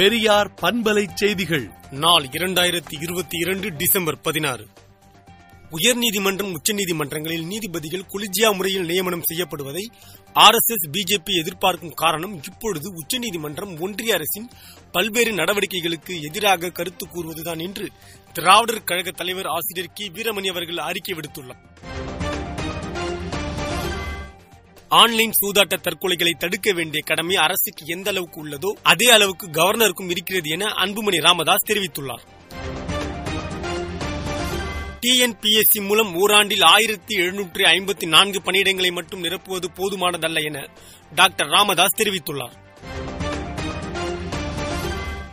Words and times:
பெரியார் 0.00 0.54
பண்பலை 0.62 1.08
செய்திகள். 1.14 1.70
நாள் 1.90 2.24
இரண்டாயிரத்தி 2.24 2.96
இருபத்தி 3.00 3.38
இரண்டு 3.38 3.76
டிசம்பர் 3.76 4.20
பதினாறு. 4.20 4.66
உயர்நீதிமன்றம் 5.70 6.54
உச்சநீதிமன்றங்களில் 6.54 7.44
நீதிபதிகள் 7.44 8.04
கொலிஜியா 8.12 8.54
முறையில் 8.54 8.84
நியமனம் 8.84 9.22
செய்யப்படுவதை 9.32 9.84
ஆர் 10.32 10.54
எஸ் 10.54 10.70
எஸ் 10.70 10.88
பிஜேபி 10.92 11.40
எதிர்பார்க்கும் 11.40 11.94
காரணம் 11.94 12.42
இப்பொழுது 12.42 12.92
உச்சநீதிமன்றம் 12.94 13.80
ஒன்றிய 13.80 14.14
அரசின் 14.14 14.48
பல்வேறு 14.92 15.32
நடவடிக்கைகளுக்கு 15.32 16.20
எதிராக 16.20 16.70
கருத்து 16.70 17.06
கூறுவதுதான் 17.06 17.62
என்று 17.62 17.88
திராவிடர் 18.32 18.84
கழக 18.84 19.10
தலைவர் 19.10 19.46
ஆசிரியர் 19.46 19.92
கி 19.94 20.10
வீரமணி 20.10 20.48
அவர்கள் 20.50 20.76
அறிக்கை 20.76 21.14
விடுத்துள்ளார். 21.14 21.62
ஆன்லைன் 24.98 25.32
சூதாட்ட 25.40 25.74
தற்கொலைகளை 25.76 26.30
தடுக்க 26.38 26.72
வேண்டிய 26.72 27.02
கடமை 27.06 27.36
அரசுக்கு 27.36 27.82
எந்த 27.86 28.10
அளவுக்கு 28.10 28.46
உள்ளதோ 28.46 28.70
அதே 28.82 29.10
அளவுக்கு 29.10 29.46
கவர்னருக்கும் 29.46 30.10
இருக்கிறது 30.10 30.48
என 30.50 30.64
அன்புமணி 30.66 31.20
ராமதாஸ் 31.20 31.66
தெரிவித்துள்ளார். 31.68 32.24
டிஎன்பிஎஸ்சி 35.00 35.86
மூலம் 35.86 36.10
ஓராண்டில் 36.22 36.64
ஆயிரத்தி 36.64 37.16
எழுநூற்றி 37.16 37.62
ஐம்பத்தி 37.74 38.06
நான்கு 38.06 38.40
பணியிடங்களை 38.40 38.92
மட்டும் 38.92 39.24
நிரப்புவது 39.24 39.70
போதுமானதல்ல 39.76 40.42
என 40.42 40.66
டாக்டர் 41.14 41.48
ராமதாஸ் 41.48 41.98
தெரிவித்துள்ளார். 42.02 42.56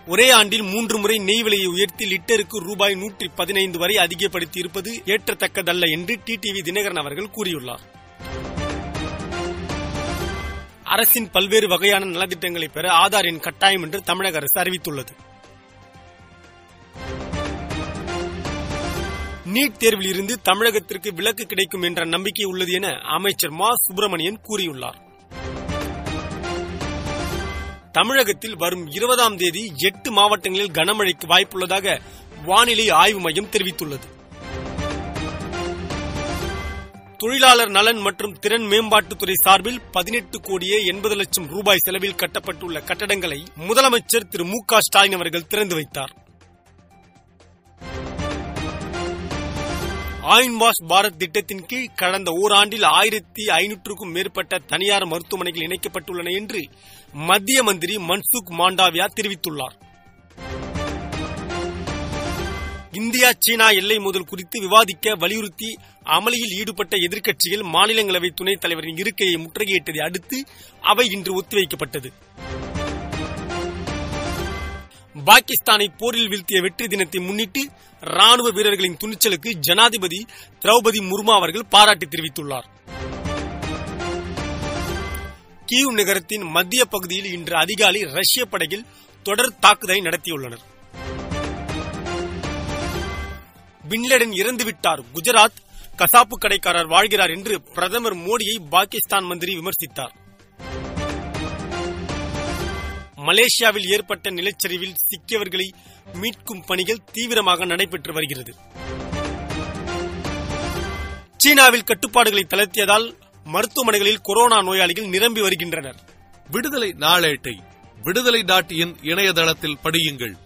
ஒரே 0.08 0.30
ஆண்டில் 0.30 0.62
மூன்று 0.62 0.98
முறை 0.98 1.17
நெய் 1.17 1.44
விலையை 1.44 1.66
உயர்த்தி 1.66 2.05
லிட்டருக்கு 2.05 2.58
ரூபாய் 2.58 2.95
நூற்றி 2.95 3.30
பதினைந்து 3.36 3.78
வரை 3.78 3.98
அதிகப்படுத்தி 3.98 4.59
இருப்பது 4.59 5.02
ஏற்றத்தக்கதல்ல 5.05 5.89
என்று 5.98 6.16
டிடிவி 6.26 6.64
தினகரன் 6.70 7.03
அவர்கள் 7.03 7.36
கூறியுள்ளார். 7.38 7.86
அரசின் 10.98 11.30
பல்வேறு 11.30 11.68
வகையான 11.68 12.06
நலத்திட்டங்களை 12.06 12.67
பெற 12.67 12.90
ஆதார் 12.90 13.26
எண் 13.26 13.40
கட்டாயம் 13.40 13.84
என்று 13.84 14.02
தமிழக 14.02 14.38
அரசு 14.38 14.62
அறிவித்துள்ளது. 14.62 15.08
நீட் 19.54 19.78
தேர்வில் 19.78 20.08
இருந்து 20.08 20.39
தமிழகத்திற்கு 20.50 21.14
விலக்கு 21.14 21.45
கிடைக்கும் 21.45 21.81
என்ற 21.81 22.06
நம்பிக்கை 22.06 22.45
உள்ளது 22.45 22.72
என 22.72 22.88
அமைச்சர் 22.88 23.50
மா. 23.50 23.76
சுப்பிரமணியன் 23.76 24.39
கூறியுள்ளார். 24.48 25.02
தமிழகத்தில் 27.92 28.56
வரும் 28.56 28.88
இருபதாம் 28.88 29.38
தேதி 29.38 29.73
எட்டு 29.78 30.11
மாவட்டங்களில் 30.11 30.72
கனமழைக்கு 30.72 31.28
வாய்ப்புள்ளதாக 31.28 32.02
வானிலை 32.45 32.89
ஆய்வு 32.89 33.20
மையம் 33.20 33.50
தெரிவித்துள்ளது. 33.52 34.16
தொழிலாளர் 37.18 37.70
நலன் 37.70 37.98
மற்றும் 37.98 38.40
திறன் 38.40 38.62
மேம்பாட்டுத்துறை 38.62 39.34
சார்பில் 39.34 39.82
பதினெட்டு 39.92 40.42
கோடியே 40.42 40.86
எண்பது 40.86 41.16
லட்சம் 41.16 41.48
ரூபாய் 41.48 41.78
செலவில் 41.78 42.16
கட்டப்பட்டுள்ள 42.16 42.80
கட்டடங்களை 42.90 43.40
முதலமைச்சர் 43.68 44.28
திரு 44.30 44.46
மு 44.46 44.60
க 44.66 44.80
ஸ்டாலின் 44.80 45.14
அவர்கள் 45.14 45.48
திறந்து 45.48 45.76
வைத்தார். 45.76 46.14
ஆயின் 50.22 50.58
வாஷ் 50.58 50.84
பாரத் 50.88 51.18
திட்டத்தின் 51.18 51.66
கீழ் 51.66 51.94
கடந்த 51.95 52.32
ஓராண்டில் 52.32 52.86
ஆயிரத்தி 52.86 53.44
ஐநூற்றுக்கும் 53.45 54.12
மேற்பட்ட 54.12 54.58
தனியார் 54.58 55.06
மருத்துவமனைகள் 55.06 55.68
இணைக்கப்பட்டுள்ளன 55.68 56.32
என்று 56.32 56.64
மத்திய 57.14 57.64
மந்திரி 57.64 57.98
மன்சுக் 57.98 58.56
மாண்டாவியா 58.58 59.08
தெரிவித்துள்ளார். 59.22 59.78
இந்தியா 63.00 63.30
சீனா 63.40 63.67
எல்லை 63.70 63.98
மோதல் 64.00 64.30
குறித்து 64.31 64.58
விவாதிக்க 64.59 65.16
வலியுறுத்தி 65.16 65.70
அமளியில் 66.16 66.53
ஈடுபட்ட 66.59 66.95
எதிர்க்கட்சிகள் 66.98 67.64
மாநிலங்களவை 67.73 68.30
துணைத் 68.30 68.62
தலைவரின் 68.62 68.98
இருக்கையை 68.98 69.36
முற்றுகையிட்டதை 69.36 70.02
அடுத்து 70.04 70.38
அவை 70.81 71.06
இன்று 71.16 71.31
ஒத்திவைக்கப்பட்டது. 71.42 72.09
பாகிஸ்தானை 75.26 75.88
போரில் 75.98 76.30
வீழ்த்திய 76.30 76.61
வெற்றி 76.61 76.88
தினத்தை 76.88 77.21
முன்னிட்டு 77.21 77.61
ராணுவ 78.02 78.52
வீரர்களின் 78.52 78.98
துணிச்சலுக்கு 79.04 79.52
ஜனாதிபதி 79.67 80.26
திரௌபதி 80.66 81.02
முர்மு 81.10 81.33
அவர்கள் 81.39 81.70
பாராட்டு 81.70 82.08
தெரிவித்துள்ளார். 82.08 82.67
கீவ் 85.66 85.94
நகரத்தின் 86.00 86.48
மத்திய 86.55 86.86
பகுதியில் 86.86 87.30
இன்று 87.32 87.55
அதிகாலை 87.55 88.02
ரஷ்ய 88.17 88.45
படையில் 88.45 88.88
தொடர் 89.23 89.55
தாக்குதலை 89.60 90.02
நடத்தியுள்ளனர். 90.02 90.66
பின்லேடன் 93.89 94.31
இறந்துவிட்டார் 94.31 95.02
குஜராத் 95.15 95.59
கசாப்பு 95.98 96.36
கடைக்காரர் 96.37 96.87
வாழ்கிறார் 96.87 97.30
என்று 97.30 97.61
பிரதமர் 97.61 98.15
மோடியை 98.15 98.58
பாகிஸ்தான் 98.70 99.23
மந்திரி 99.23 99.58
விமர்சித்தார். 99.58 100.15
மலேசியாவில் 103.17 103.87
ஏற்பட்ட 103.93 104.31
நிலச்சரிவில் 104.31 104.93
சிக்கியவர்களை 105.08 105.67
மீட்கும் 106.14 106.65
பணிகள் 106.65 107.03
தீவிரமாக 107.11 107.65
நடைபெற்று 107.65 108.14
வருகிறது. 108.14 108.55
சீனாவில் 111.37 111.83
கட்டுப்பாடுகளை 111.83 112.45
தளர்த்தியதால் 112.49 113.14
மருத்துவமனைகளில் 113.45 114.21
கொரோனா 114.21 114.61
நோயாளிகள் 114.61 115.05
நிரம்பி 115.05 115.42
வருகின்றனர். 115.42 115.99
விடுதலை 116.52 116.95
நாளேட்டை 116.99 117.55
விடுதலை 118.02 118.43
டாட் 118.43 118.71
இன் 118.71 118.95
இணையதளத்தில் 119.02 119.77
படியுங்கள். 119.83 120.45